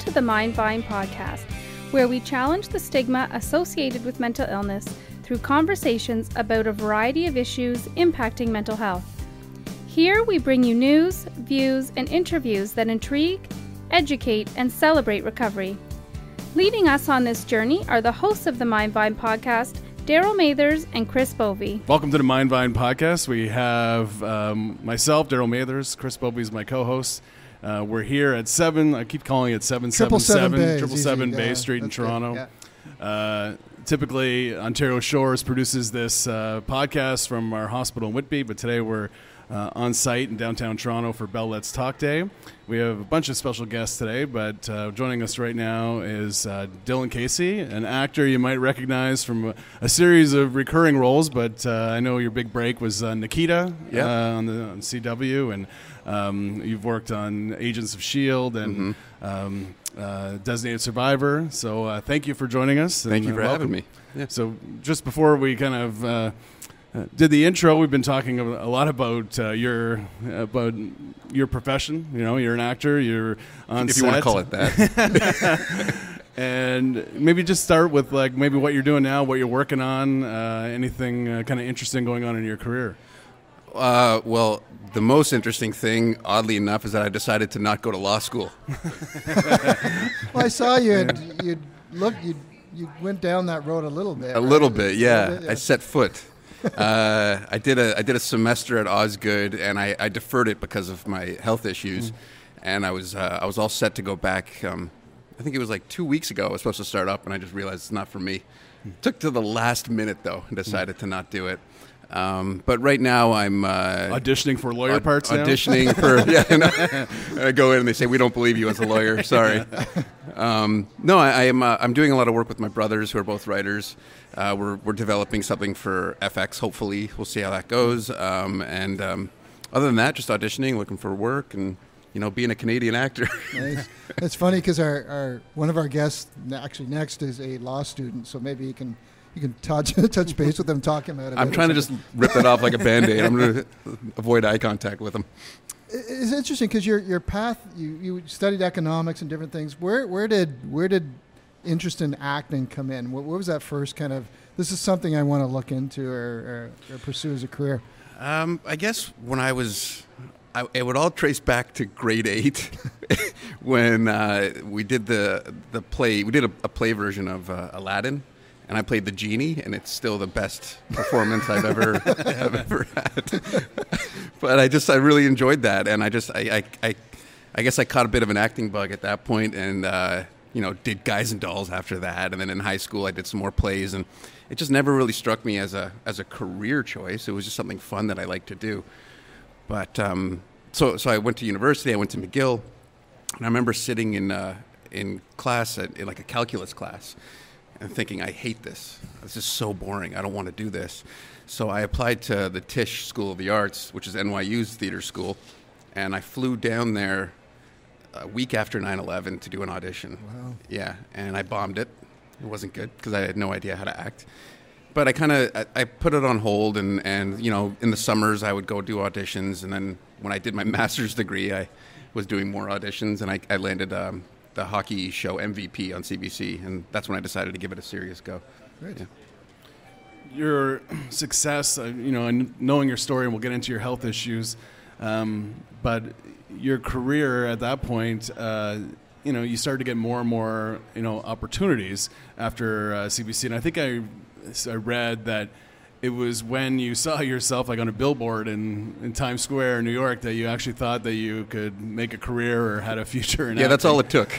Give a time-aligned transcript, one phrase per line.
[0.00, 1.42] To the Mind Vine podcast,
[1.90, 4.86] where we challenge the stigma associated with mental illness
[5.22, 9.04] through conversations about a variety of issues impacting mental health.
[9.86, 13.46] Here we bring you news, views, and interviews that intrigue,
[13.90, 15.76] educate, and celebrate recovery.
[16.54, 20.86] Leading us on this journey are the hosts of the Mind Vine podcast, Daryl Mathers
[20.94, 21.82] and Chris Bovey.
[21.86, 23.28] Welcome to the Mind Vine podcast.
[23.28, 27.22] We have um, myself, Daryl Mathers, Chris Bovey is my co-host.
[27.62, 28.94] Uh, we're here at seven.
[28.94, 32.34] I keep calling it seven seven seven triple seven Bay Street in Toronto.
[32.34, 33.04] Yeah.
[33.04, 38.80] Uh, typically, Ontario Shores produces this uh, podcast from our hospital in Whitby, but today
[38.80, 39.10] we're
[39.50, 42.28] uh, on site in downtown Toronto for Bell Let's Talk Day.
[42.68, 46.46] We have a bunch of special guests today, but uh, joining us right now is
[46.46, 51.28] uh, Dillon Casey, an actor you might recognize from a, a series of recurring roles,
[51.30, 54.06] but uh, I know your big break was uh, Nikita yep.
[54.06, 55.66] Uh, on the on CW, and
[56.06, 58.58] um, you've worked on Agents of S.H.I.E.L.D.
[58.58, 59.24] and mm-hmm.
[59.24, 61.48] um, Designated Survivor.
[61.50, 63.02] So thank you for joining us.
[63.02, 63.72] Thank and, you for welcome.
[63.72, 63.84] having me.
[64.14, 64.26] Yeah.
[64.28, 66.32] So just before we kind of
[66.92, 67.76] uh, did the intro.
[67.76, 70.74] We've been talking a lot about uh, your about
[71.32, 72.08] your profession.
[72.12, 72.98] You know, you're an actor.
[72.98, 73.36] You're
[73.68, 74.02] on if set.
[74.02, 75.94] you want to call it that.
[76.36, 80.24] and maybe just start with like maybe what you're doing now, what you're working on,
[80.24, 82.96] uh, anything uh, kind of interesting going on in your career.
[83.72, 87.92] Uh, well, the most interesting thing, oddly enough, is that I decided to not go
[87.92, 88.50] to law school.
[90.34, 91.56] well, I saw you and you
[91.92, 92.34] look you
[92.74, 94.30] you went down that road a little bit.
[94.30, 94.42] A right?
[94.42, 95.20] little bit, yeah.
[95.20, 95.52] Little bit, yeah.
[95.52, 96.24] I set foot
[96.76, 100.60] uh, I did a I did a semester at Osgoode, and I, I deferred it
[100.60, 102.14] because of my health issues, mm.
[102.62, 104.62] and I was uh, I was all set to go back.
[104.64, 104.90] Um,
[105.38, 106.48] I think it was like two weeks ago.
[106.48, 108.42] I was supposed to start up, and I just realized it's not for me.
[108.86, 108.92] Mm.
[109.00, 111.00] Took to the last minute though, and decided mm.
[111.00, 111.60] to not do it.
[112.10, 115.30] Um, but right now I'm uh, auditioning for lawyer aud- parts.
[115.30, 116.44] Auditioning for yeah.
[116.50, 119.22] And I go in and they say we don't believe you as a lawyer.
[119.22, 119.64] Sorry.
[120.34, 121.62] Um, no, I, I am.
[121.62, 123.96] Uh, I'm doing a lot of work with my brothers who are both writers.
[124.34, 126.58] Uh, we're we're developing something for FX.
[126.60, 128.10] Hopefully, we'll see how that goes.
[128.10, 129.30] Um, and um,
[129.72, 131.76] other than that, just auditioning, looking for work, and
[132.12, 133.28] you know, being a Canadian actor.
[133.54, 133.88] nice.
[134.22, 138.26] It's funny because our, our one of our guests actually next is a law student,
[138.26, 138.96] so maybe he can
[139.34, 141.38] you can touch touch base with them, talk about it.
[141.38, 143.20] I'm trying to just rip it off like a band-aid.
[143.20, 143.54] I'm going
[143.84, 145.24] to avoid eye contact with them.
[145.88, 149.80] It's interesting because your your path you, you studied economics and different things.
[149.80, 151.12] Where where did where did
[151.64, 153.10] interest in acting come in?
[153.12, 154.26] What, what was that first kind of?
[154.56, 157.82] This is something I want to look into or, or, or pursue as a career.
[158.18, 160.04] Um, I guess when I was
[160.54, 162.70] I, it would all trace back to grade eight
[163.60, 166.24] when uh, we did the the play.
[166.24, 168.22] We did a, a play version of uh, Aladdin,
[168.70, 172.86] and I played the genie, and it's still the best performance I've ever I've ever
[172.94, 173.68] had.
[174.40, 176.94] but I just I really enjoyed that, and I just I, I, I
[177.56, 180.22] I guess I caught a bit of an acting bug at that point, and uh,
[180.52, 183.26] you know did Guys and Dolls after that, and then in high school I did
[183.26, 184.04] some more plays, and
[184.50, 187.26] it just never really struck me as a as a career choice.
[187.26, 188.84] It was just something fun that I liked to do.
[189.66, 191.92] But um, so so I went to university.
[191.92, 192.60] I went to McGill,
[193.34, 194.54] and I remember sitting in uh,
[194.92, 197.16] in class at, in like a calculus class
[197.80, 198.98] and thinking, I hate this.
[199.22, 200.14] This is so boring.
[200.14, 201.02] I don't want to do this.
[201.46, 205.36] So I applied to the Tisch School of the Arts, which is NYU's theater school,
[205.94, 207.32] and I flew down there
[208.14, 210.18] a week after 9/11 to do an audition.
[210.28, 210.54] Wow.
[210.68, 211.88] Yeah, and I bombed it.
[212.40, 214.26] It wasn't good because I had no idea how to act.
[214.94, 217.90] But I kind of I, I, put it on hold, and and you know in
[217.90, 221.52] the summers I would go do auditions, and then when I did my master's degree,
[221.52, 221.68] I
[222.14, 224.24] was doing more auditions, and I, I landed um,
[224.54, 227.82] the hockey show MVP on CBC, and that's when I decided to give it a
[227.82, 228.40] serious go.
[228.80, 229.00] Great.
[229.00, 229.06] Yeah.
[230.34, 234.04] Your success, uh, you know, and knowing your story, and we'll get into your health
[234.04, 234.56] issues,
[235.00, 236.02] um, but
[236.56, 238.78] your career at that point, uh,
[239.24, 243.44] you know, you started to get more and more, you know, opportunities after uh, CBC,
[243.44, 244.02] and I think I,
[244.70, 245.48] I read that
[246.02, 249.84] it was when you saw yourself like on a billboard in, in Times Square, in
[249.84, 253.04] New York, that you actually thought that you could make a career or had a
[253.04, 253.50] future.
[253.50, 253.70] In yeah, acting.
[253.70, 254.32] that's all it took.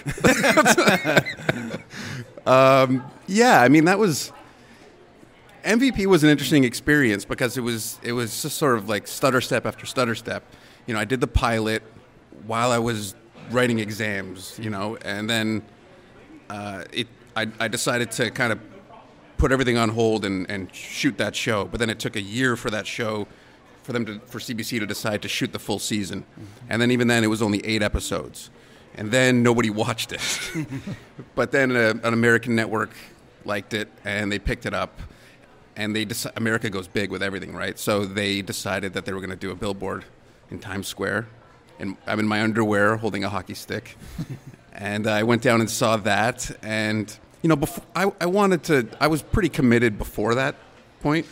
[2.48, 4.32] um, yeah, I mean that was
[5.64, 9.42] MVP was an interesting experience because it was it was just sort of like stutter
[9.42, 10.44] step after stutter step.
[10.88, 11.84] You know, I did the pilot
[12.48, 13.14] while I was
[13.52, 14.58] writing exams.
[14.60, 15.62] You know, and then
[16.50, 18.60] uh, it I, I decided to kind of
[19.42, 21.66] put everything on hold and, and shoot that show.
[21.66, 23.28] But then it took a year for that show
[23.82, 26.26] for them to for CBC to decide to shoot the full season,
[26.70, 28.52] and then even then it was only eight episodes,
[28.94, 30.22] and then nobody watched it.
[31.36, 32.92] but then a, an American network
[33.44, 35.02] liked it and they picked it up,
[35.76, 37.80] and they deci- America goes big with everything, right?
[37.80, 40.06] So they decided that they were going to do a billboard
[40.52, 41.28] in Times Square,
[41.80, 43.98] and I'm in my underwear holding a hockey stick.
[44.72, 46.52] and I went down and saw that.
[46.62, 50.56] And, you know, before, I, I wanted to, I was pretty committed before that
[51.02, 51.26] point.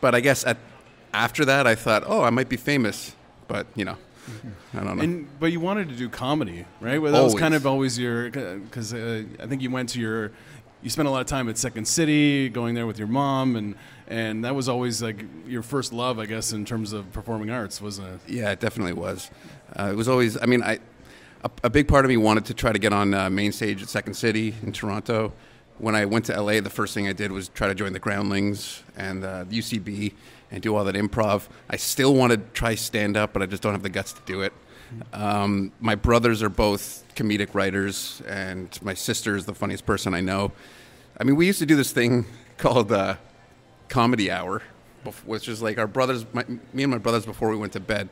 [0.00, 0.56] But I guess at,
[1.12, 3.14] after that, I thought, oh, I might be famous.
[3.48, 3.96] But, you know.
[4.74, 5.02] I don't know.
[5.02, 7.00] And, but you wanted to do comedy, right?
[7.00, 7.34] Well, that always.
[7.34, 10.30] was kind of always your because uh, I think you went to your
[10.82, 13.74] you spent a lot of time at Second City, going there with your mom, and
[14.06, 17.80] and that was always like your first love, I guess, in terms of performing arts,
[17.80, 18.20] wasn't it?
[18.32, 19.30] Yeah, it definitely was.
[19.78, 20.40] Uh, it was always.
[20.40, 20.78] I mean, I
[21.42, 23.82] a, a, big part of me wanted to try to get on uh, main stage
[23.82, 25.32] at Second City in Toronto.
[25.78, 27.98] When I went to LA, the first thing I did was try to join the
[27.98, 30.12] Groundlings and uh, UCB
[30.50, 31.48] and do all that improv.
[31.70, 34.20] I still want to try stand up, but I just don't have the guts to
[34.26, 34.52] do it.
[35.12, 40.20] Um, my brothers are both comedic writers, and my sister is the funniest person I
[40.20, 40.52] know.
[41.18, 42.26] I mean, we used to do this thing
[42.58, 43.16] called uh,
[43.88, 44.62] Comedy Hour,
[45.24, 48.08] which is like our brothers, my, me and my brothers before we went to bed.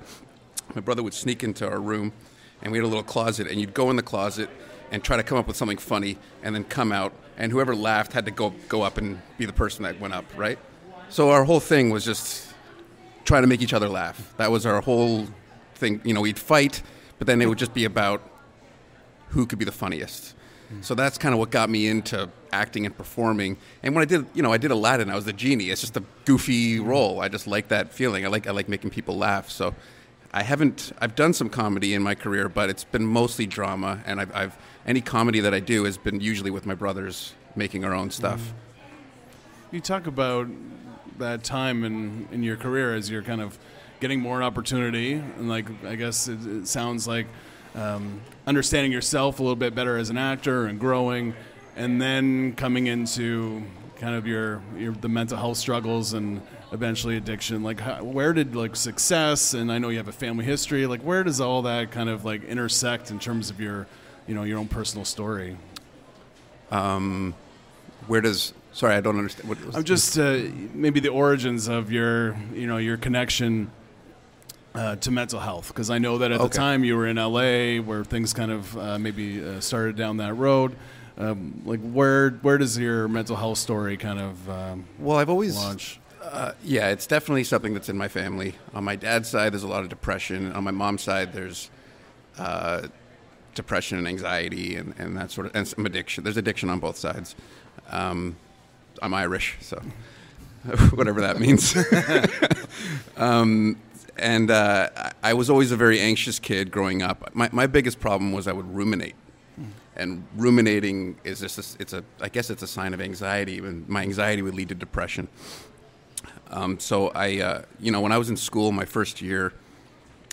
[0.74, 2.12] My brother would sneak into our room,
[2.62, 4.50] and we had a little closet, and you'd go in the closet
[4.90, 8.12] and try to come up with something funny, and then come out, and whoever laughed
[8.12, 10.58] had to go go up and be the person that went up, right?
[11.08, 12.52] So our whole thing was just
[13.24, 14.34] trying to make each other laugh.
[14.36, 15.26] That was our whole
[15.74, 16.00] thing.
[16.04, 16.82] You know, we'd fight,
[17.18, 18.22] but then it would just be about
[19.30, 20.34] who could be the funniest.
[20.72, 20.84] Mm.
[20.84, 23.56] So that's kind of what got me into acting and performing.
[23.82, 25.10] And when I did, you know, I did Aladdin.
[25.10, 25.70] I was the genie.
[25.70, 27.20] It's just a goofy role.
[27.20, 28.24] I just like that feeling.
[28.24, 29.50] I like I like making people laugh.
[29.50, 29.74] So
[30.32, 30.92] I haven't.
[31.00, 34.02] I've done some comedy in my career, but it's been mostly drama.
[34.06, 37.84] And I've, I've any comedy that I do has been usually with my brothers making
[37.84, 38.40] our own stuff.
[38.40, 38.52] Mm.
[39.72, 40.48] You talk about
[41.18, 43.58] that time in in your career as you're kind of
[44.00, 47.26] getting more opportunity, and like I guess it, it sounds like
[47.74, 51.34] um, understanding yourself a little bit better as an actor and growing,
[51.76, 53.64] and then coming into
[53.98, 56.40] kind of your, your the mental health struggles and
[56.72, 57.62] eventually addiction.
[57.62, 60.86] Like, how, where did like success and I know you have a family history.
[60.86, 63.86] Like, where does all that kind of like intersect in terms of your
[64.26, 65.56] you know your own personal story?
[66.70, 67.34] Um,
[68.06, 69.48] where does sorry I don't understand.
[69.48, 70.40] What I'm just uh,
[70.72, 73.70] maybe the origins of your you know your connection
[74.74, 76.48] uh, to mental health because I know that at okay.
[76.48, 80.18] the time you were in LA where things kind of uh, maybe uh, started down
[80.18, 80.76] that road.
[81.18, 85.56] Um, like where where does your mental health story kind of um, well I've always
[85.56, 86.00] launch?
[86.22, 88.54] Uh, yeah, it's definitely something that's in my family.
[88.74, 90.52] On my dad's side, there's a lot of depression.
[90.52, 91.70] On my mom's side, there's
[92.38, 92.88] uh,
[93.54, 96.24] depression and anxiety and, and that sort of and some addiction.
[96.24, 97.34] There's addiction on both sides.
[97.90, 98.36] Um,
[99.02, 99.80] I'm Irish, so
[100.94, 101.76] whatever that means.
[103.16, 103.76] um,
[104.16, 104.90] and uh,
[105.22, 107.34] I was always a very anxious kid growing up.
[107.34, 109.14] My, my biggest problem was I would ruminate,
[109.98, 113.88] and ruminating is just a, it's a I guess it's a sign of anxiety, and
[113.88, 115.28] my anxiety would lead to depression.
[116.50, 119.52] Um, so I, uh, you know, when I was in school, my first year,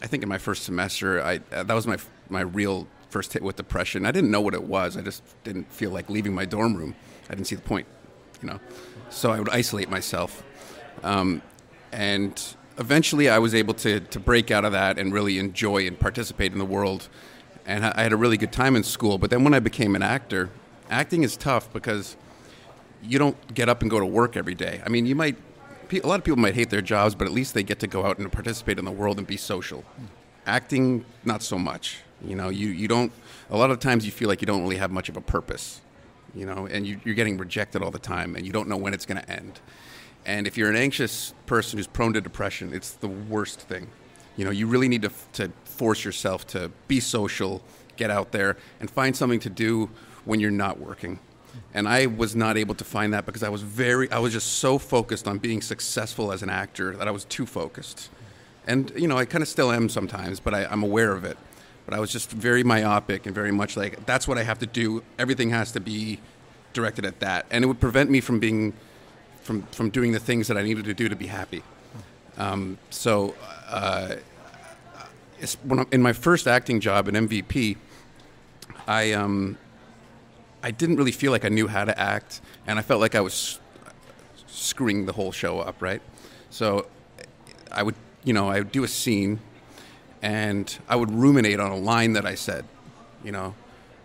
[0.02, 1.98] I think in my first semester, I uh, that was my
[2.30, 4.06] my real first hit with depression.
[4.06, 4.98] I didn't know what it was.
[4.98, 6.96] I just didn't feel like leaving my dorm room.
[7.30, 7.88] I didn't see the point,
[8.42, 8.60] you know.
[9.10, 10.44] So I would isolate myself,
[11.04, 11.42] um,
[11.92, 12.42] and
[12.78, 16.52] eventually I was able to, to break out of that and really enjoy and participate
[16.52, 17.08] in the world.
[17.66, 19.18] And I had a really good time in school.
[19.18, 20.50] But then when I became an actor,
[20.90, 22.16] acting is tough because
[23.02, 24.82] you don't get up and go to work every day.
[24.86, 25.36] I mean, you might,
[25.92, 28.06] a lot of people might hate their jobs, but at least they get to go
[28.06, 29.84] out and participate in the world and be social.
[30.46, 32.00] Acting, not so much.
[32.24, 33.12] You know, you, you don't,
[33.50, 35.82] a lot of times you feel like you don't really have much of a purpose,
[36.34, 38.94] you know, and you, you're getting rejected all the time and you don't know when
[38.94, 39.60] it's going to end.
[40.26, 43.88] And if you're an anxious person who's prone to depression, it's the worst thing.
[44.38, 47.62] You know, you really need to, to force yourself to be social,
[47.96, 49.90] get out there, and find something to do
[50.26, 51.20] when you're not working.
[51.74, 54.54] And I was not able to find that because I was very, I was just
[54.54, 58.10] so focused on being successful as an actor that I was too focused.
[58.68, 61.38] And, you know, I kind of still am sometimes, but I, I'm aware of it.
[61.86, 64.66] But I was just very myopic and very much like, that's what I have to
[64.66, 65.04] do.
[65.20, 66.20] Everything has to be
[66.74, 67.46] directed at that.
[67.52, 68.74] And it would prevent me from being
[69.46, 71.62] from from doing the things that I needed to do to be happy.
[72.38, 73.36] Um, so,
[73.68, 74.16] uh,
[75.92, 77.78] in my first acting job at MVP,
[78.88, 79.58] I um,
[80.64, 83.22] I didn't really feel like I knew how to act, and I felt like I
[83.22, 83.60] was
[84.48, 85.82] screwing the whole show up.
[85.82, 86.02] Right,
[86.50, 86.88] so
[87.72, 89.40] I would you know I would do a scene,
[90.22, 92.66] and I would ruminate on a line that I said,
[93.24, 93.56] you know,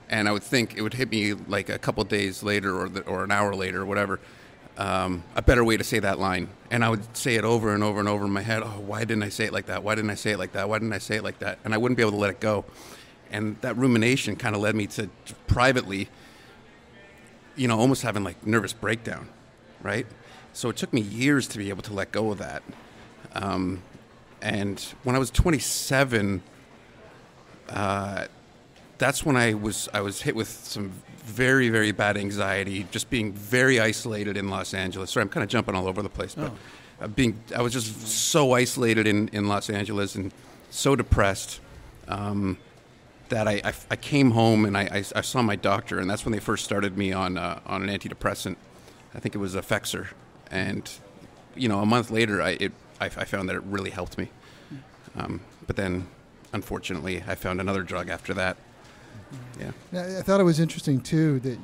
[0.09, 3.03] and I would think it would hit me like a couple days later or the,
[3.03, 4.21] or an hour later or whatever
[4.81, 6.49] um, a better way to say that line.
[6.71, 8.63] And I would say it over and over and over in my head.
[8.63, 9.83] Oh, why didn't I say it like that?
[9.83, 10.71] Why didn't I say it like that?
[10.71, 11.59] Why didn't I say it like that?
[11.65, 12.65] And I wouldn't be able to let it go.
[13.31, 16.09] And that rumination kind of led me to, to privately,
[17.57, 19.29] you know, almost having like nervous breakdown,
[19.83, 20.07] right?
[20.55, 22.63] So it took me years to be able to let go of that.
[23.35, 23.83] Um,
[24.41, 26.43] and when I was 27,
[27.69, 28.25] uh,
[28.97, 33.33] that's when I was I was hit with some very very bad anxiety, just being
[33.33, 35.11] very isolated in Los Angeles.
[35.11, 37.05] Sorry, I'm kind of jumping all over the place, but oh.
[37.05, 40.33] uh, being I was just so isolated in in Los Angeles and
[40.71, 41.61] so depressed.
[42.09, 42.59] Um,
[43.29, 46.25] that I, I, I, came home and I, I, I, saw my doctor, and that's
[46.25, 48.57] when they first started me on uh, on an antidepressant.
[49.15, 50.09] I think it was Effexor,
[50.51, 50.91] and
[51.55, 54.31] you know, a month later, I it, I, found that it really helped me.
[55.17, 56.07] Um, but then,
[56.53, 58.57] unfortunately, I found another drug after that.
[59.59, 60.19] Yeah.
[60.19, 61.59] I thought it was interesting too that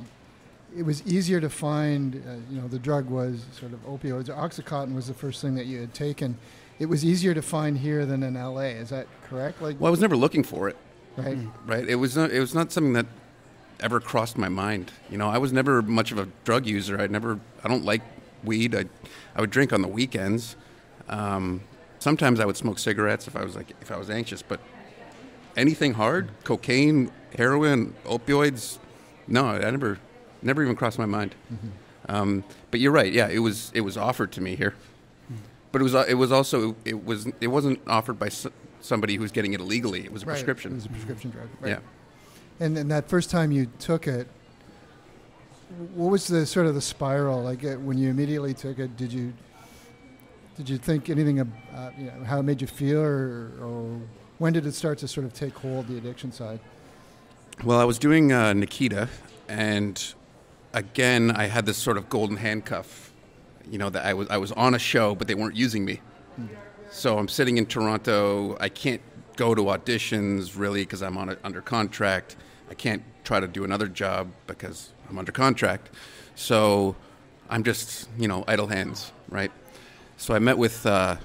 [0.76, 2.16] it was easier to find.
[2.16, 4.26] Uh, you know, the drug was sort of opioids.
[4.26, 6.36] OxyContin was the first thing that you had taken.
[6.78, 8.72] It was easier to find here than in LA.
[8.76, 9.62] Is that correct?
[9.62, 10.76] Like, well, I was never looking for it.
[11.16, 11.38] Right.
[11.64, 11.88] Right.
[11.88, 12.30] It was not.
[12.30, 13.06] It was not something that
[13.80, 14.92] ever crossed my mind.
[15.10, 17.00] You know, I was never much of a drug user.
[17.00, 17.40] I never.
[17.64, 18.02] I don't like
[18.44, 18.74] weed.
[18.74, 18.84] I,
[19.34, 20.56] I would drink on the weekends.
[21.08, 21.62] Um,
[21.98, 24.60] sometimes I would smoke cigarettes if I was like if I was anxious, but
[25.56, 28.78] anything hard, cocaine, heroin, opioids,
[29.26, 29.98] no, I never,
[30.42, 31.34] never even crossed my mind.
[31.52, 31.68] Mm-hmm.
[32.08, 33.12] Um, but you're right.
[33.12, 34.74] Yeah, it was it was offered to me here,
[35.72, 38.30] but it was it was also it was it wasn't offered by
[38.80, 40.04] somebody who's getting it illegally.
[40.04, 40.34] It was a right.
[40.34, 40.72] prescription.
[40.72, 41.48] It was a prescription drug.
[41.60, 41.70] Right.
[41.70, 41.78] Yeah.
[42.60, 44.28] And then that first time you took it,
[45.94, 47.42] what was the sort of the spiral?
[47.42, 49.32] Like uh, when you immediately took it, did you
[50.56, 54.00] did you think anything of uh, you know, how it made you feel, or, or,
[54.38, 56.60] when did it start to sort of take hold the addiction side?
[57.64, 59.08] Well, I was doing uh, Nikita,
[59.48, 60.14] and
[60.74, 63.12] again, I had this sort of golden handcuff.
[63.70, 66.00] You know that I was I was on a show, but they weren't using me.
[66.36, 66.46] Hmm.
[66.90, 68.56] So I'm sitting in Toronto.
[68.60, 69.00] I can't
[69.36, 72.36] go to auditions really because I'm on a, under contract.
[72.70, 75.90] I can't try to do another job because I'm under contract.
[76.34, 76.96] So
[77.48, 79.50] I'm just, you know, idle hands, right?
[80.16, 81.16] So I met with uh,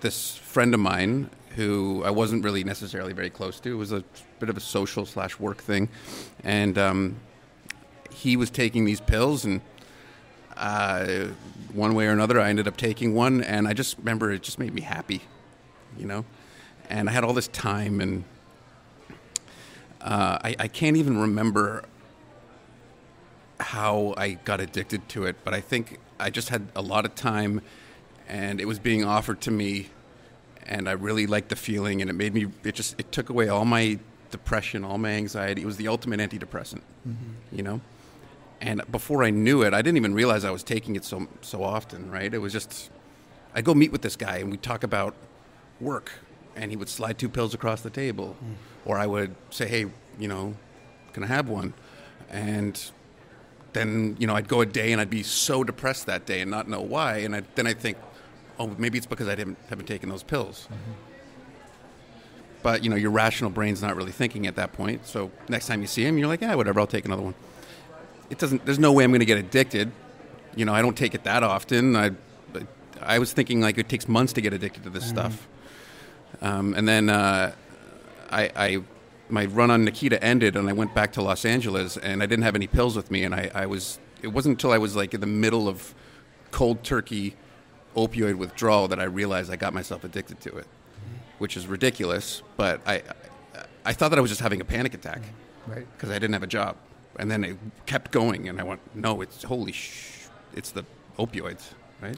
[0.00, 3.72] this friend of mine who I wasn't really necessarily very close to.
[3.72, 4.04] It was a
[4.38, 5.88] bit of a social slash work thing.
[6.44, 7.16] And um,
[8.10, 9.60] he was taking these pills and
[10.56, 11.26] uh,
[11.72, 14.58] one way or another, I ended up taking one, and I just remember it just
[14.58, 15.22] made me happy,
[15.98, 16.24] you know.
[16.88, 18.24] And I had all this time, and
[20.00, 21.84] uh, I, I can't even remember
[23.60, 27.14] how I got addicted to it, but I think I just had a lot of
[27.14, 27.60] time,
[28.28, 29.90] and it was being offered to me,
[30.68, 32.46] and I really liked the feeling, and it made me.
[32.64, 33.98] It just it took away all my
[34.30, 35.62] depression, all my anxiety.
[35.62, 37.32] It was the ultimate antidepressant, mm-hmm.
[37.52, 37.80] you know.
[38.60, 41.62] And before I knew it, I didn't even realize I was taking it so so
[41.62, 42.10] often.
[42.10, 42.32] Right?
[42.32, 42.90] It was just
[43.54, 45.14] I'd go meet with this guy, and we'd talk about
[45.80, 46.12] work,
[46.54, 48.54] and he would slide two pills across the table, mm.
[48.84, 49.86] or I would say, "Hey,
[50.18, 50.54] you know,
[51.12, 51.74] can I have one?"
[52.28, 52.80] And
[53.72, 56.50] then you know I'd go a day and I'd be so depressed that day and
[56.50, 57.98] not know why, and I, then I'd think,
[58.58, 60.68] oh, maybe it's because I didn't haven't taken those pills.
[60.70, 60.92] Mm-hmm.
[62.62, 65.06] But you know, your rational brain's not really thinking at that point.
[65.06, 67.34] So next time you see him, you're like, yeah, whatever, I'll take another one.
[68.28, 68.64] It doesn't.
[68.64, 69.92] There's no way I'm going to get addicted.
[70.56, 71.94] You know, I don't take it that often.
[71.94, 72.10] I,
[73.02, 75.16] I was thinking like it takes months to get addicted to this mm-hmm.
[75.16, 75.48] stuff.
[76.40, 77.52] Um, and then uh,
[78.30, 78.82] I, I
[79.28, 82.44] my run on Nikita ended, and I went back to Los Angeles, and I didn't
[82.44, 83.98] have any pills with me, and I, I was.
[84.22, 85.94] It wasn't until I was like in the middle of
[86.50, 87.36] cold turkey
[87.96, 90.66] opioid withdrawal that I realized I got myself addicted to it,
[91.38, 92.42] which is ridiculous.
[92.56, 93.02] But I,
[93.84, 95.22] I thought that I was just having a panic attack,
[95.66, 95.86] right?
[95.96, 96.76] Because I didn't have a job,
[97.18, 100.84] and then it kept going, and I went, no, it's holy sh, it's the
[101.18, 102.16] opioids, right?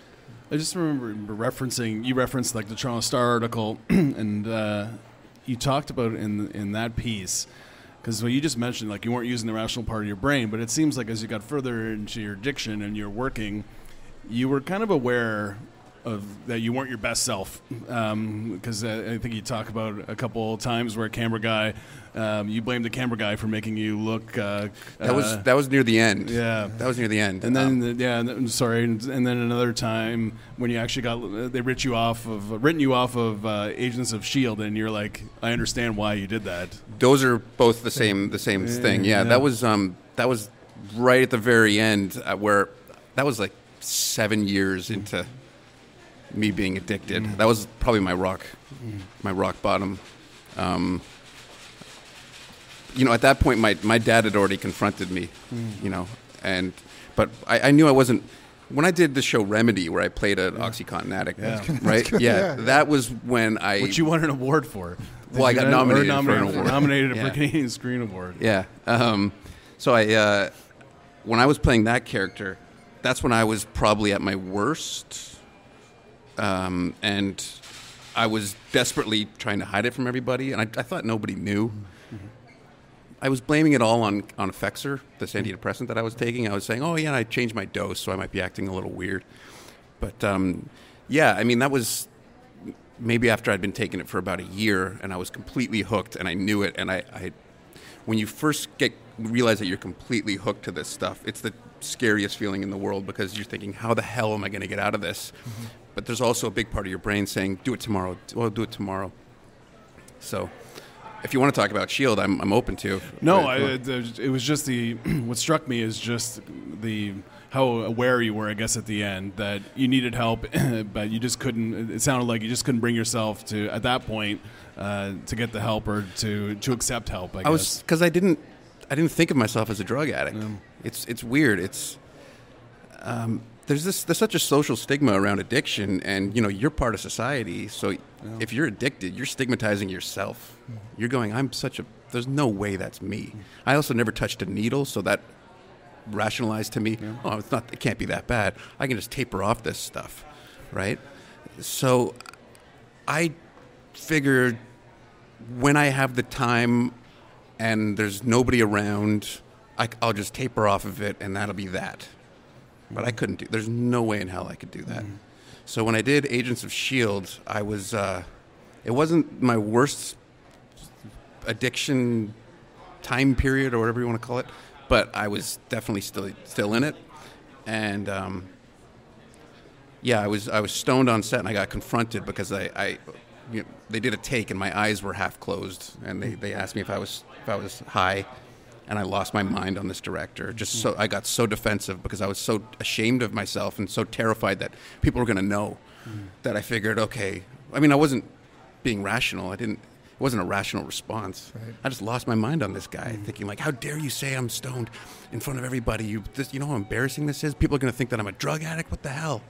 [0.50, 4.88] I just remember referencing you referenced like the Toronto Star article, and uh,
[5.46, 7.46] you talked about in in that piece
[8.00, 10.48] because what you just mentioned, like you weren't using the rational part of your brain,
[10.48, 13.64] but it seems like as you got further into your addiction and you're working,
[14.30, 15.58] you were kind of aware
[16.04, 17.60] of that you weren't your best self.
[17.68, 21.74] Because um, I, I think you talk about a couple times where a camera guy
[22.14, 24.68] um, you blamed the camera guy for making you look uh,
[24.98, 26.30] that was uh, that was near the end.
[26.30, 26.68] Yeah.
[26.78, 27.44] That was near the end.
[27.44, 31.02] And then um, the, yeah and, sorry and, and, then another time when you actually
[31.02, 34.76] got they writ you off of written you off of uh, Agents of Shield and
[34.76, 36.76] you're like I understand why you did that.
[36.98, 39.04] Those are both the same the same yeah, thing.
[39.04, 40.50] Yeah, yeah, that was um that was
[40.96, 42.68] right at the very end uh, where
[43.14, 45.26] that was like seven years into
[46.32, 47.24] me being addicted.
[47.24, 47.36] Mm.
[47.38, 48.44] That was probably my rock,
[48.82, 49.00] mm.
[49.22, 49.98] my rock bottom.
[50.56, 51.00] Um,
[52.94, 55.82] you know, at that point, my, my dad had already confronted me, mm.
[55.82, 56.08] you know,
[56.42, 56.72] and
[57.16, 58.22] but I, I, knew I wasn't.
[58.68, 60.60] When I did the show Remedy, where I played an yeah.
[60.60, 61.64] OxyContin addict, yeah.
[61.82, 62.10] right?
[62.12, 63.80] Yeah, yeah, that was when I.
[63.80, 64.96] Which you won an award for.
[65.32, 66.66] Well, I got nominated, nominated, for an award.
[66.66, 68.36] Nominated for Canadian Screen Award.
[68.40, 68.64] Yeah.
[68.86, 69.32] Um,
[69.76, 70.50] so I, uh,
[71.24, 72.56] when I was playing that character,
[73.08, 75.38] that's when I was probably at my worst
[76.36, 77.42] um, and
[78.14, 81.68] I was desperately trying to hide it from everybody, and I, I thought nobody knew.
[81.68, 82.26] Mm-hmm.
[83.22, 86.46] I was blaming it all on on Effexor, this antidepressant that I was taking.
[86.48, 88.74] I was saying, "Oh yeah, I changed my dose, so I might be acting a
[88.74, 89.24] little weird."
[90.00, 90.68] But um,
[91.08, 92.08] yeah, I mean that was
[92.98, 96.14] maybe after I'd been taking it for about a year, and I was completely hooked,
[96.14, 96.74] and I knew it.
[96.76, 97.32] And I, I
[98.08, 102.38] when you first get realize that you're completely hooked to this stuff, it's the scariest
[102.38, 104.78] feeling in the world because you're thinking, "How the hell am I going to get
[104.78, 105.64] out of this?" Mm-hmm.
[105.94, 108.16] But there's also a big part of your brain saying, "Do it tomorrow.
[108.34, 109.12] Well, do it tomorrow."
[110.20, 110.48] So
[111.22, 113.02] if you want to talk about Shield, I'm, I'm open to.
[113.20, 114.94] No, I, it was just the
[115.26, 116.40] what struck me is just
[116.80, 117.12] the
[117.50, 120.46] how aware you were, I guess, at the end that you needed help,
[120.92, 121.90] but you just couldn't.
[121.90, 124.40] It sounded like you just couldn't bring yourself to at that point
[124.76, 127.36] uh, to get the help or to to accept help.
[127.36, 128.38] I, I was because I didn't
[128.90, 130.36] I didn't think of myself as a drug addict.
[130.36, 130.48] Yeah.
[130.84, 131.58] It's it's weird.
[131.58, 131.98] It's
[133.00, 136.94] um, there's this there's such a social stigma around addiction, and you know you're part
[136.94, 137.68] of society.
[137.68, 137.98] So yeah.
[138.40, 140.58] if you're addicted, you're stigmatizing yourself.
[140.64, 140.78] Mm-hmm.
[140.96, 141.84] You're going, I'm such a.
[142.10, 143.34] There's no way that's me.
[143.66, 145.20] I also never touched a needle, so that
[146.10, 147.16] rationalized to me, yeah.
[147.24, 147.72] oh, it's not.
[147.72, 148.54] It can't be that bad.
[148.78, 150.24] I can just taper off this stuff,
[150.72, 150.98] right?
[151.60, 152.14] So
[153.06, 153.32] I
[153.92, 154.58] figured
[155.58, 156.94] when I have the time
[157.58, 159.40] and there's nobody around,
[159.76, 162.08] I, will just taper off of it, and that'll be that.
[162.90, 163.46] But I couldn't do.
[163.50, 165.04] There's no way in hell I could do that.
[165.04, 165.16] Mm-hmm.
[165.66, 167.92] So when I did Agents of Shield, I was.
[167.92, 168.22] Uh,
[168.84, 170.16] it wasn't my worst
[171.46, 172.32] addiction
[173.02, 174.46] time period or whatever you want to call it,
[174.88, 176.96] but I was definitely still still in it,
[177.66, 178.48] and um,
[180.02, 182.98] yeah, I was I was stoned on set and I got confronted because I, I
[183.52, 186.54] you know, they did a take and my eyes were half closed and they, they
[186.54, 188.24] asked me if I was if I was high
[188.88, 190.52] and I lost my mind on this director.
[190.52, 194.04] Just so I got so defensive because I was so ashamed of myself and so
[194.04, 194.72] terrified that
[195.02, 195.76] people were going to know
[196.08, 196.26] mm.
[196.42, 197.42] that I figured, okay.
[197.72, 198.24] I mean, I wasn't
[198.82, 199.50] being rational.
[199.50, 199.80] I didn't.
[200.18, 201.52] It wasn't a rational response.
[201.54, 201.74] Right.
[201.84, 203.24] I just lost my mind on this guy, mm.
[203.24, 204.90] thinking like, "How dare you say I'm stoned
[205.30, 206.04] in front of everybody?
[206.04, 207.54] You, this, you know how embarrassing this is.
[207.54, 208.90] People are going to think that I'm a drug addict.
[208.90, 209.42] What the hell?"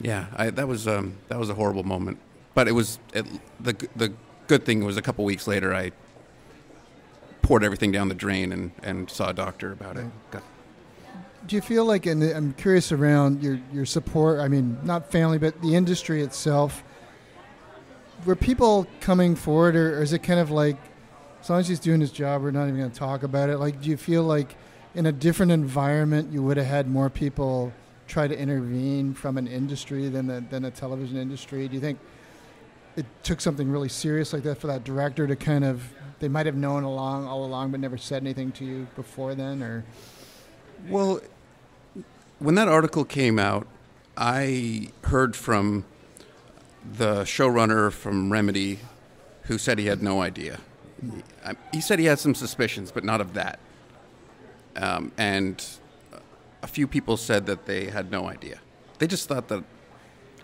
[0.00, 2.18] Yeah, I, that was um, that was a horrible moment.
[2.54, 3.26] But it was it,
[3.60, 4.12] the the
[4.46, 5.92] good thing was a couple weeks later I
[7.42, 10.06] poured everything down the drain and, and saw a doctor about it.
[10.30, 10.42] Got,
[11.46, 15.36] do you feel like, and I'm curious around your, your support, I mean, not family,
[15.36, 16.82] but the industry itself,
[18.24, 20.76] were people coming forward, or, or is it kind of like,
[21.40, 23.58] as long as he's doing his job, we're not even going to talk about it?
[23.58, 24.56] Like, do you feel like
[24.94, 27.72] in a different environment, you would have had more people
[28.06, 31.68] try to intervene from an industry than the, than a television industry?
[31.68, 31.98] Do you think
[32.96, 35.82] it took something really serious like that for that director to kind of
[36.20, 39.62] they might have known along all along but never said anything to you before then
[39.62, 39.84] or
[40.88, 41.20] well
[42.38, 43.66] when that article came out
[44.16, 45.84] i heard from
[46.92, 48.80] the showrunner from remedy
[49.44, 50.60] who said he had no idea
[51.72, 53.58] he said he had some suspicions but not of that
[54.76, 55.64] um, and
[56.62, 58.58] a few people said that they had no idea
[58.98, 59.62] they just thought that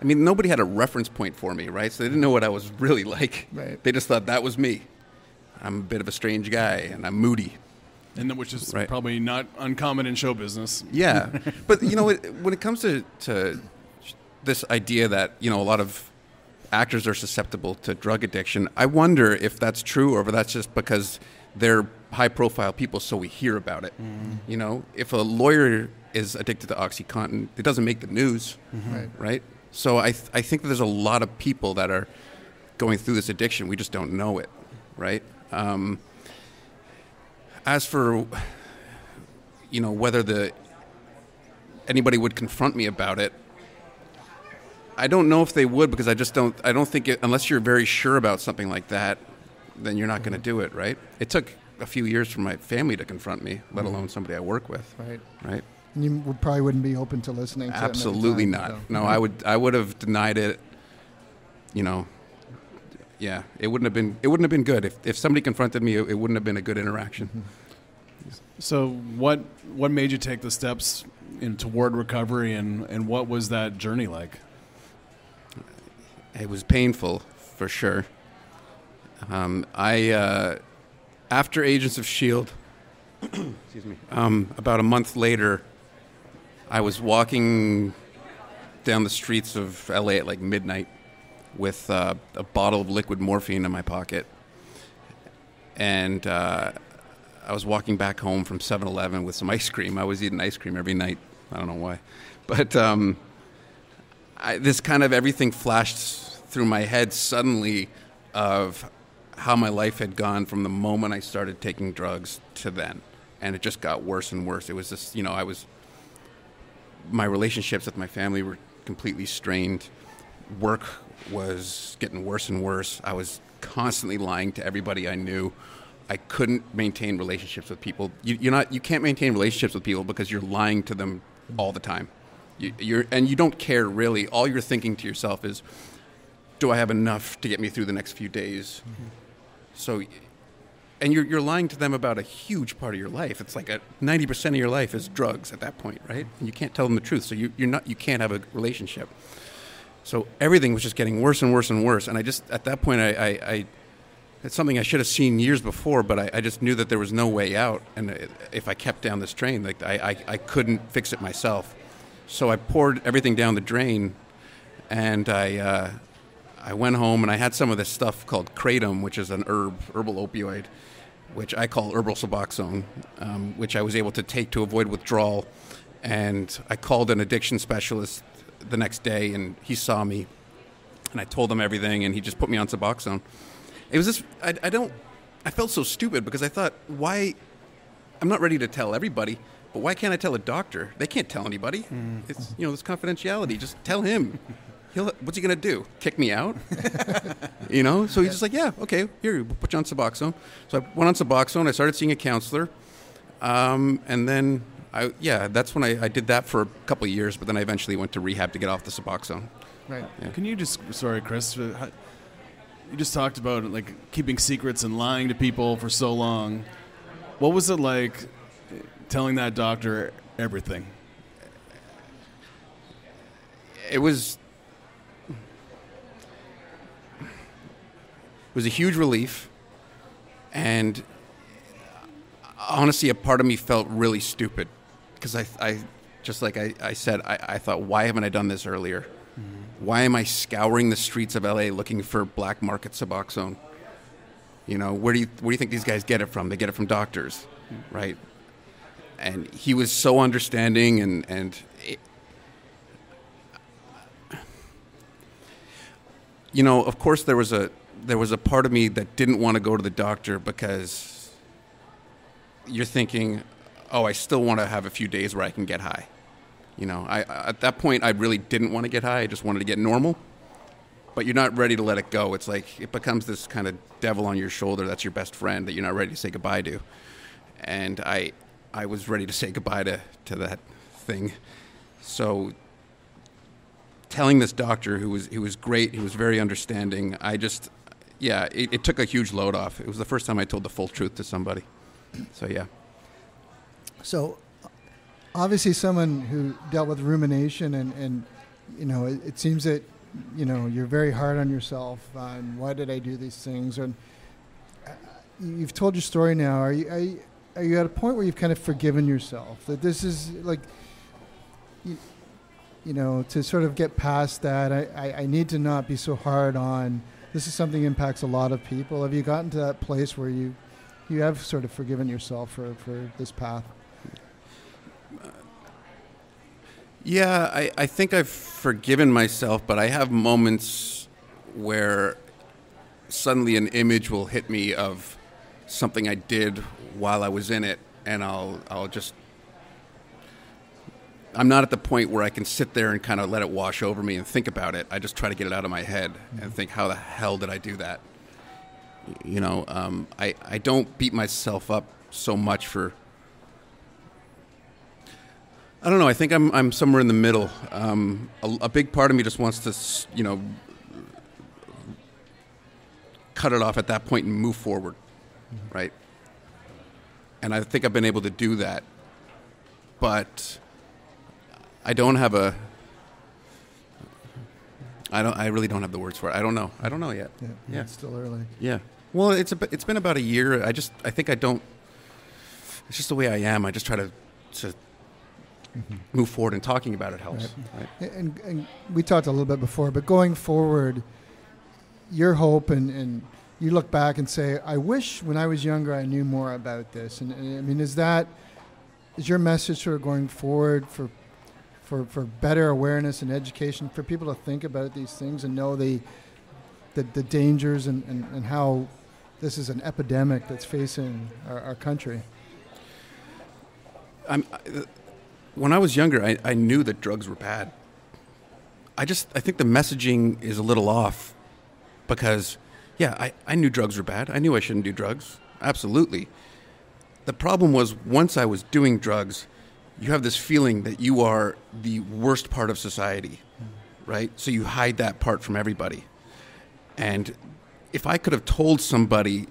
[0.01, 1.93] I mean, nobody had a reference point for me, right?
[1.93, 3.49] So they didn't know what I was really like.
[3.53, 3.83] Right.
[3.83, 4.83] They just thought that was me.
[5.63, 7.55] I'm a bit of a strange guy and I'm moody.
[8.17, 8.89] And which is right.
[8.89, 10.85] probably not uncommon in show business.
[10.91, 11.31] Yeah,
[11.67, 13.61] but you know, when it comes to, to
[14.43, 16.10] this idea that you know a lot of
[16.73, 20.75] actors are susceptible to drug addiction, I wonder if that's true or if that's just
[20.75, 21.21] because
[21.57, 23.93] they're high-profile people, so we hear about it.
[24.01, 24.39] Mm.
[24.47, 28.95] You know, if a lawyer is addicted to OxyContin, it doesn't make the news, mm-hmm.
[28.95, 29.11] right?
[29.19, 29.43] Right.
[29.73, 32.09] So I th- I think that there's a lot of people that are
[32.79, 33.69] going through this addiction.
[33.69, 34.51] We just don't know it,
[34.97, 35.23] right?
[35.53, 35.99] Um,
[37.65, 38.27] as for
[39.71, 40.53] you know whether the
[41.87, 43.33] anybody would confront me about it,
[45.01, 46.55] I don't know if they would because I just don't.
[46.63, 49.17] I don't think it, unless you're very sure about something like that,
[49.75, 50.99] then you're not going to do it, right?
[51.19, 53.95] It took a few years for my family to confront me, let mm-hmm.
[53.95, 54.95] alone somebody I work with.
[54.99, 55.21] Right.
[55.43, 55.65] Right.
[55.95, 57.71] And you would, probably wouldn't be open to listening.
[57.71, 58.71] to Absolutely time, not.
[58.73, 58.79] So.
[58.91, 59.43] No, I would.
[59.47, 60.61] I would have denied it.
[61.73, 62.07] You know,
[63.19, 65.97] yeah, it wouldn't have been it wouldn't have been good if, if somebody confronted me.
[65.97, 67.29] It, it wouldn't have been a good interaction.
[67.29, 68.31] Mm-hmm.
[68.59, 69.39] So what
[69.75, 71.05] what made you take the steps
[71.41, 74.39] in, toward recovery, and and what was that journey like?
[76.39, 78.07] It was painful for sure.
[79.29, 80.59] Um, I uh,
[81.31, 82.53] after Agents of Shield,
[83.23, 85.63] excuse me, um, about a month later,
[86.71, 87.95] I was walking
[88.85, 90.89] down the streets of LA at like midnight
[91.57, 94.27] with uh, a bottle of liquid morphine in my pocket.
[95.77, 96.73] And uh,
[97.47, 99.99] I was walking back home from 7 Eleven with some ice cream.
[99.99, 101.19] I was eating ice cream every night.
[101.51, 101.99] I don't know why.
[102.47, 103.17] But um,
[104.41, 105.97] I, this kind of everything flashed
[106.49, 107.89] through my head suddenly
[108.35, 108.91] of
[109.37, 113.03] how my life had gone from the moment I started taking drugs to then,
[113.41, 114.71] and it just got worse and worse.
[114.71, 115.67] It was just you know I was
[117.11, 119.89] my relationships with my family were completely strained.
[120.59, 120.83] Work
[121.31, 123.01] was getting worse and worse.
[123.05, 125.53] I was constantly lying to everybody I knew.
[126.09, 128.11] I couldn't maintain relationships with people.
[128.23, 128.73] You, you're not.
[128.73, 131.23] You can't maintain relationships with people because you're lying to them
[131.57, 132.09] all the time.
[132.61, 134.27] You, and you don't care really.
[134.29, 135.63] All you're thinking to yourself is,
[136.59, 139.09] "Do I have enough to get me through the next few days?" Mm-hmm.
[139.75, 140.03] So,
[141.01, 143.41] and you're you're lying to them about a huge part of your life.
[143.41, 146.27] It's like a ninety percent of your life is drugs at that point, right?
[146.39, 147.25] And you can't tell them the truth.
[147.25, 147.87] So you, you're not.
[147.87, 149.09] You can't have a relationship.
[150.05, 152.09] So everything was just getting worse and worse and worse.
[152.09, 153.67] And I just at that point I, I, I
[154.43, 156.99] it's something I should have seen years before, but I, I, just knew that there
[156.99, 157.83] was no way out.
[157.95, 161.75] And if I kept down this train, like I, I, I, couldn't fix it myself.
[162.31, 164.15] So I poured everything down the drain,
[164.89, 165.91] and I uh,
[166.63, 169.43] I went home and I had some of this stuff called kratom, which is an
[169.49, 170.67] herb herbal opioid,
[171.35, 172.85] which I call herbal suboxone,
[173.19, 175.45] um, which I was able to take to avoid withdrawal.
[176.05, 178.23] And I called an addiction specialist
[178.61, 180.29] the next day, and he saw me,
[181.11, 183.23] and I told him everything, and he just put me on Suboxone.
[183.91, 184.93] It was just I, I don't
[185.45, 187.35] I felt so stupid because I thought why
[188.23, 189.41] I'm not ready to tell everybody,
[189.73, 190.93] but why can't I tell a doctor?
[190.99, 191.85] They can't tell anybody.
[191.85, 192.23] Mm.
[192.29, 193.59] It's you know this confidentiality.
[193.59, 194.39] Just tell him.
[194.95, 195.87] He'll, what's he gonna do?
[196.01, 196.57] Kick me out?
[197.71, 198.09] you know?
[198.09, 200.35] So he's just like, yeah, okay, here, we'll put you on Suboxone.
[200.67, 201.69] So I went on Suboxone.
[201.69, 202.69] I started seeing a counselor,
[203.41, 207.11] um, and then I yeah, that's when I, I did that for a couple of
[207.11, 209.49] years, but then I eventually went to rehab to get off the Suboxone.
[209.89, 210.05] Right.
[210.21, 210.31] Yeah.
[210.31, 211.57] Can you just sorry, Chris?
[211.57, 211.91] Uh,
[212.91, 216.65] you just talked about like keeping secrets and lying to people for so long.
[217.39, 218.29] What was it like
[219.11, 220.87] telling that doctor everything?
[223.91, 224.39] It was
[227.21, 227.27] it
[228.55, 229.49] was a huge relief
[230.53, 231.03] and
[232.69, 234.69] honestly a part of me felt really stupid
[235.15, 235.79] because I, I
[236.23, 239.03] just like I, I said, I, I thought, why haven't I done this earlier?
[239.39, 239.85] Mm-hmm.
[239.85, 243.57] Why am I scouring the streets of LA looking for black market Suboxone?
[244.67, 246.49] You know, where do you where do you think these guys get it from?
[246.49, 247.95] They get it from doctors, mm-hmm.
[247.95, 248.17] right?
[249.21, 252.01] And he was so understanding, and and it,
[256.53, 257.71] you know, of course, there was a
[258.03, 261.31] there was a part of me that didn't want to go to the doctor because
[262.67, 263.43] you're thinking,
[263.93, 266.07] oh, I still want to have a few days where I can get high.
[266.77, 269.21] You know, I at that point I really didn't want to get high.
[269.21, 270.17] I just wanted to get normal.
[271.15, 272.35] But you're not ready to let it go.
[272.35, 275.67] It's like it becomes this kind of devil on your shoulder that's your best friend
[275.67, 276.81] that you're not ready to say goodbye to.
[277.63, 278.33] And I
[278.73, 280.61] I was ready to say goodbye to, to that
[280.93, 281.33] thing.
[282.01, 282.53] So
[284.09, 287.71] telling this doctor who was who was great, he was very understanding, I just
[288.19, 289.81] yeah, it, it took a huge load off.
[289.81, 291.63] It was the first time I told the full truth to somebody.
[292.33, 292.67] So yeah.
[294.03, 294.39] So,
[295.35, 298.25] obviously, someone who dealt with rumination, and, and
[298.79, 299.83] you know, it, it seems that
[300.37, 301.99] you know you're very hard on yourself.
[302.15, 303.79] On why did I do these things?
[303.79, 303.95] And
[304.87, 304.93] uh,
[305.41, 306.59] you've told your story now.
[306.59, 307.21] Are you, are you
[307.61, 310.61] are you at a point where you've kind of forgiven yourself that this is like?
[311.85, 311.99] You,
[312.87, 315.97] you know, to sort of get past that, I, I, I need to not be
[315.97, 317.03] so hard on.
[317.35, 319.03] This is something impacts a lot of people.
[319.03, 320.55] Have you gotten to that place where you
[321.11, 323.65] you have sort of forgiven yourself for, for this path?
[327.05, 331.09] Yeah, I, I think I've forgiven myself, but I have moments
[331.55, 332.17] where
[333.09, 335.19] suddenly an image will hit me of
[335.71, 336.59] something I did
[336.99, 339.15] while I was in it, and I'll I'll just
[341.35, 343.51] I'm not at the point where I can sit there and kind of let it
[343.51, 344.87] wash over me and think about it.
[344.91, 346.51] I just try to get it out of my head and mm-hmm.
[346.51, 348.01] think, how the hell did I do that?
[349.25, 352.93] You know, um, I I don't beat myself up so much for
[355.83, 356.09] I don't know.
[356.09, 357.49] I think I'm I'm somewhere in the middle.
[357.71, 360.43] Um, a, a, big part of me just wants to, you know,
[363.35, 364.95] cut it off at that point and move forward,
[365.55, 365.77] mm-hmm.
[365.77, 365.93] right?
[367.43, 368.83] And I think I've been able to do that,
[369.99, 370.59] but
[371.85, 372.55] I don't have a.
[375.13, 375.37] I don't.
[375.37, 376.37] I really don't have the words for it.
[376.37, 376.71] I don't know.
[376.81, 377.31] I don't know yet.
[377.41, 377.81] Yeah, yeah.
[377.81, 378.43] it's still early.
[378.61, 378.79] Yeah.
[379.13, 380.63] Well, it's a, it's been about a year.
[380.63, 381.63] I just I think I don't.
[382.89, 383.65] It's just the way I am.
[383.65, 384.13] I just try to
[384.53, 384.75] to
[385.77, 385.97] mm-hmm.
[386.13, 387.49] move forward and talking about it helps.
[387.75, 387.89] Right.
[388.01, 388.13] Right?
[388.13, 391.03] And, and, we talked a little bit before, but going forward,
[392.11, 393.23] your hope and, and
[393.61, 396.93] you look back and say, I wish when I was younger I knew more about
[396.93, 397.21] this.
[397.21, 398.27] And, and I mean, is that
[399.17, 401.11] is your message sort of going forward for
[401.83, 405.77] for, for better awareness and education for people to think about these things and know
[405.77, 406.01] the
[406.95, 408.87] the, the dangers and, and, and how
[409.41, 412.23] this is an epidemic that's facing our, our country?
[414.29, 414.45] I'm,
[415.55, 417.73] when I was younger, I, I knew that drugs were bad.
[418.97, 421.35] I just I think the messaging is a little off
[422.07, 422.59] because
[423.01, 424.29] yeah, I, I knew drugs were bad.
[424.29, 425.39] I knew I shouldn't do drugs.
[425.63, 426.29] Absolutely.
[427.25, 429.47] The problem was once I was doing drugs,
[429.99, 433.41] you have this feeling that you are the worst part of society,
[434.05, 434.31] right?
[434.37, 436.05] So you hide that part from everybody.
[436.99, 437.35] And
[437.95, 439.47] if I could have told somebody,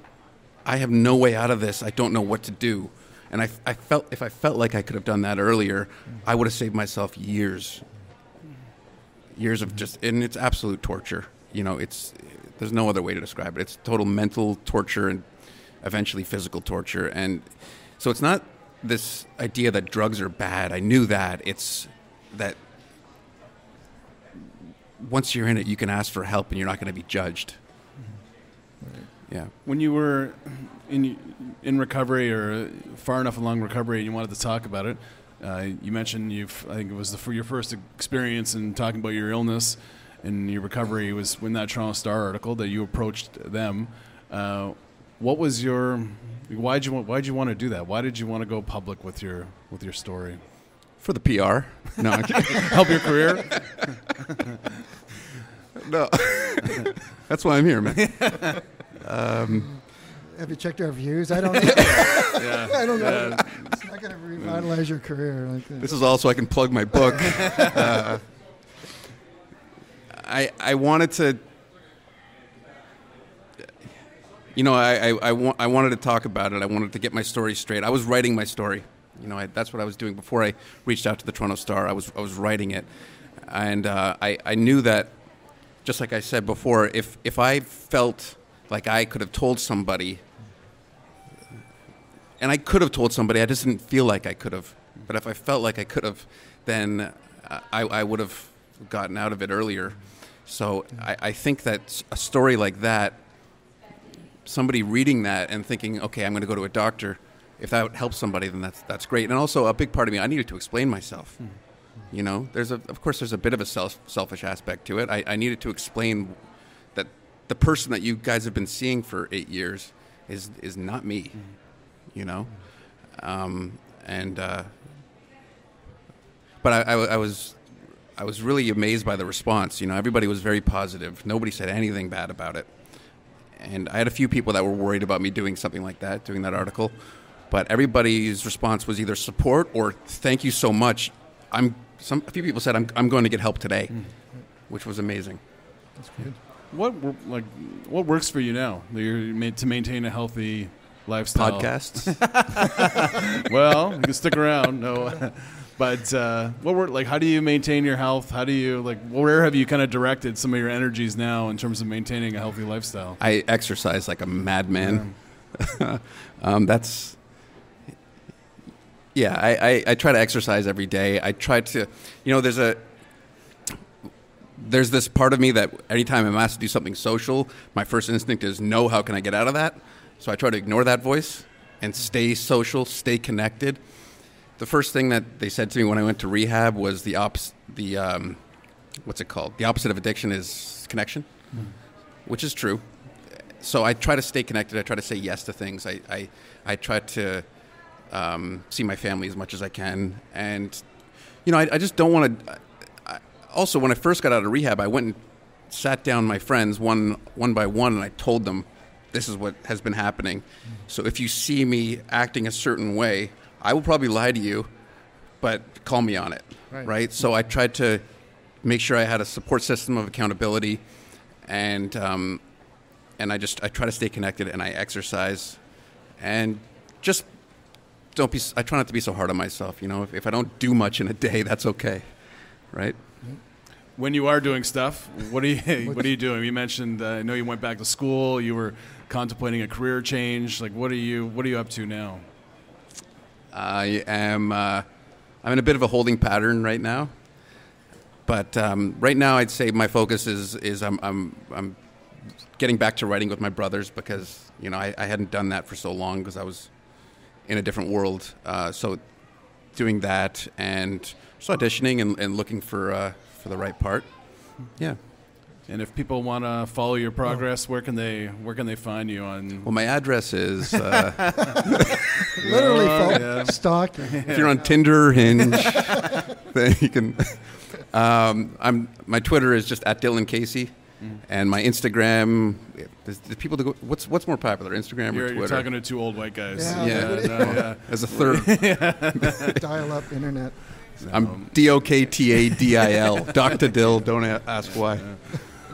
[0.63, 2.91] I have no way out of this, I don't know what to do,
[3.31, 5.89] and I, I felt if I felt like I could have done that earlier,
[6.27, 7.81] I would have saved myself years,
[9.35, 11.25] years of just, and it's absolute torture.
[11.51, 12.13] You know, it's
[12.59, 13.61] there's no other way to describe it.
[13.61, 15.23] It's total mental torture and
[15.83, 17.41] eventually physical torture, and
[17.97, 18.43] so it's not
[18.83, 20.71] this idea that drugs are bad.
[20.71, 21.41] I knew that.
[21.45, 21.87] It's
[22.37, 22.55] that
[25.09, 27.05] once you're in it, you can ask for help and you're not going to be
[27.07, 27.55] judged.
[29.31, 29.45] Yeah.
[29.65, 30.33] When you were
[30.89, 31.17] in
[31.61, 34.97] in recovery or far enough along recovery, and you wanted to talk about it,
[35.43, 36.65] uh, you mentioned you've.
[36.69, 39.77] I think it was the, for your first experience in talking about your illness
[40.23, 43.87] and your recovery was when that Toronto Star article that you approached them.
[44.31, 44.73] Uh,
[45.19, 45.97] what was your?
[46.49, 47.87] Why'd you Why'd you want to do that?
[47.87, 50.37] Why did you want to go public with your with your story?
[50.97, 51.65] For the PR.
[52.01, 52.11] No,
[52.71, 53.37] help your career.
[55.89, 56.09] no,
[57.27, 58.61] that's why I'm here, man.
[59.05, 59.81] Um,
[60.37, 61.31] Have you checked our views?
[61.31, 61.59] I don't know.
[61.61, 62.67] yeah.
[62.75, 63.29] I don't know.
[63.29, 63.41] Yeah.
[63.71, 65.47] It's not going to revitalize your career.
[65.47, 65.81] Like this.
[65.81, 67.15] this is also I can plug my book.
[67.57, 68.19] uh,
[70.29, 71.37] I I wanted to.
[74.55, 76.61] You know, I, I, I, wa- I wanted to talk about it.
[76.61, 77.83] I wanted to get my story straight.
[77.83, 78.83] I was writing my story.
[79.21, 80.53] You know, I, that's what I was doing before I
[80.85, 81.87] reached out to the Toronto Star.
[81.87, 82.85] I was I was writing it,
[83.47, 85.09] and uh, I I knew that,
[85.83, 88.35] just like I said before, if if I felt
[88.69, 90.19] like I could have told somebody,
[92.41, 93.41] and I could have told somebody.
[93.41, 94.73] I just didn't feel like I could have.
[95.07, 96.25] But if I felt like I could have,
[96.65, 97.13] then
[97.71, 98.47] I, I would have
[98.89, 99.93] gotten out of it earlier.
[100.49, 103.13] So I, I think that a story like that,
[104.45, 107.19] somebody reading that and thinking, okay, I'm going to go to a doctor.
[107.59, 109.29] If that helps somebody, then that's that's great.
[109.29, 111.37] And also, a big part of me, I needed to explain myself.
[111.41, 111.49] Mm.
[112.11, 114.97] You know, there's a, of course, there's a bit of a self, selfish aspect to
[114.99, 115.09] it.
[115.09, 116.35] I, I needed to explain
[116.95, 117.07] that
[117.47, 119.93] the person that you guys have been seeing for eight years
[120.27, 121.39] is is not me, mm-hmm.
[122.15, 122.47] you know,
[123.21, 124.63] um, and uh,
[126.63, 127.55] but I, I, I, was
[128.19, 129.79] I was really amazed by the response.
[129.79, 131.25] You know, everybody was very positive.
[131.25, 132.67] Nobody said anything bad about it,
[133.59, 136.25] and I had a few people that were worried about me doing something like that,
[136.25, 136.91] doing that article,
[137.49, 141.11] but everybody's response was either support or thank you so much.
[141.49, 144.01] I'm some a few people said I'm I'm going to get help today, mm-hmm.
[144.67, 145.39] which was amazing.
[145.95, 146.33] That's good.
[146.73, 146.93] What
[147.25, 147.45] like
[147.87, 148.83] what works for you now?
[148.93, 150.69] You're made to maintain a healthy
[151.07, 151.59] lifestyle.
[151.59, 152.05] Podcasts.
[153.51, 154.81] well, you can stick around.
[154.81, 155.31] No,
[155.79, 156.89] but uh, what work?
[156.89, 158.29] Like, how do you maintain your health?
[158.29, 158.99] How do you like?
[159.07, 162.35] Where have you kind of directed some of your energies now in terms of maintaining
[162.35, 163.15] a healthy lifestyle?
[163.21, 165.15] I exercise like a madman.
[165.79, 165.99] Yeah.
[166.43, 167.15] um, that's
[169.13, 169.39] yeah.
[169.39, 171.21] I, I, I try to exercise every day.
[171.23, 171.87] I try to,
[172.25, 172.75] you know, there's a
[174.57, 178.09] there's this part of me that anytime I'm asked to do something social, my first
[178.09, 179.79] instinct is no, how can I get out of that?
[180.19, 181.45] So I try to ignore that voice
[181.81, 183.79] and stay social, stay connected.
[184.59, 187.15] The first thing that they said to me when I went to rehab was the
[187.15, 188.35] opposite, the, um,
[189.05, 189.57] what's it called?
[189.57, 191.65] The opposite of addiction is connection, mm.
[192.25, 192.79] which is true.
[193.61, 194.77] So I try to stay connected.
[194.77, 195.85] I try to say yes to things.
[195.85, 196.29] I, I,
[196.65, 197.43] I try to
[198.11, 200.19] um, see my family as much as I can.
[200.33, 200.81] And,
[201.45, 202.59] you know, I, I just don't want to
[203.53, 205.15] also, when I first got out of rehab, I went and
[205.69, 208.65] sat down my friends one one by one, and I told them,
[209.11, 210.43] "This is what has been happening."
[210.87, 214.67] So if you see me acting a certain way, I will probably lie to you,
[215.41, 216.85] but call me on it, right?
[216.85, 217.13] right?
[217.13, 217.99] So I tried to
[218.63, 220.79] make sure I had a support system of accountability,
[221.47, 222.39] and um,
[223.17, 225.57] and I just I try to stay connected, and I exercise,
[226.21, 226.59] and
[227.01, 227.25] just
[228.15, 228.39] don't be.
[228.55, 229.81] I try not to be so hard on myself.
[229.81, 232.01] You know, if, if I don't do much in a day, that's okay,
[232.71, 232.95] right?
[233.99, 236.43] when you are doing stuff, what are you what are you doing?
[236.43, 238.39] You mentioned uh, I know you went back to school.
[238.39, 238.73] You were
[239.09, 240.61] contemplating a career change.
[240.61, 242.19] Like, what are you what are you up to now?
[243.53, 244.51] I am.
[244.51, 244.83] Uh,
[245.43, 247.09] I'm in a bit of a holding pattern right now,
[248.25, 251.75] but um, right now I'd say my focus is is I'm I'm I'm
[252.57, 255.67] getting back to writing with my brothers because you know I, I hadn't done that
[255.67, 256.69] for so long because I was
[257.47, 258.33] in a different world.
[258.45, 258.99] Uh, so
[259.75, 261.01] doing that and
[261.39, 264.03] just auditioning and, and looking for uh, for the right part.
[264.77, 264.95] Yeah.
[265.69, 269.09] And if people want to follow your progress, where can they where can they find
[269.09, 269.63] you on?
[269.63, 271.13] Well, my address is uh,
[272.43, 273.43] literally oh, yeah.
[273.43, 273.97] stock.
[273.99, 275.51] If you're on Tinder, Hinge,
[276.53, 277.15] then you can.
[277.93, 280.71] Um, I'm my Twitter is just at Dillon Casey.
[281.03, 281.19] Mm.
[281.29, 282.55] And my Instagram,
[283.05, 285.35] the people to go, what's what's more popular, Instagram you're, or Twitter?
[285.35, 286.65] You're talking to two old white guys.
[286.65, 287.75] Yeah, yeah, no, yeah.
[287.89, 288.43] as a third.
[289.61, 290.51] Dial-up internet.
[291.13, 293.23] I'm D O K T A D I L.
[293.23, 293.67] Dr.
[293.67, 293.99] Dill.
[293.99, 294.99] Don't ask why.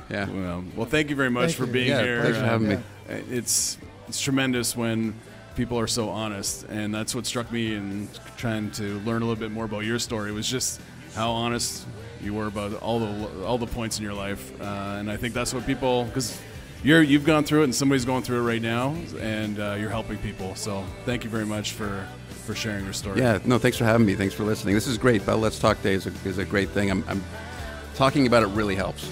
[0.09, 0.29] Yeah.
[0.29, 1.73] Well, well, thank you very much thank for you.
[1.73, 2.21] being yeah, here.
[2.21, 3.15] Thanks for having uh, me.
[3.29, 5.15] It's it's tremendous when
[5.55, 9.39] people are so honest, and that's what struck me in trying to learn a little
[9.39, 10.31] bit more about your story.
[10.31, 10.81] Was just
[11.15, 11.85] how honest
[12.21, 15.33] you were about all the all the points in your life, uh, and I think
[15.33, 16.39] that's what people because
[16.83, 19.89] you're you've gone through it, and somebody's going through it right now, and uh, you're
[19.89, 20.55] helping people.
[20.55, 22.07] So thank you very much for
[22.45, 23.19] for sharing your story.
[23.19, 24.15] Yeah, no, thanks for having me.
[24.15, 24.75] Thanks for listening.
[24.75, 25.25] This is great.
[25.25, 26.91] Bell Let's Talk Day is a, is a great thing.
[26.91, 27.23] I'm, I'm
[27.95, 29.11] talking about it really helps.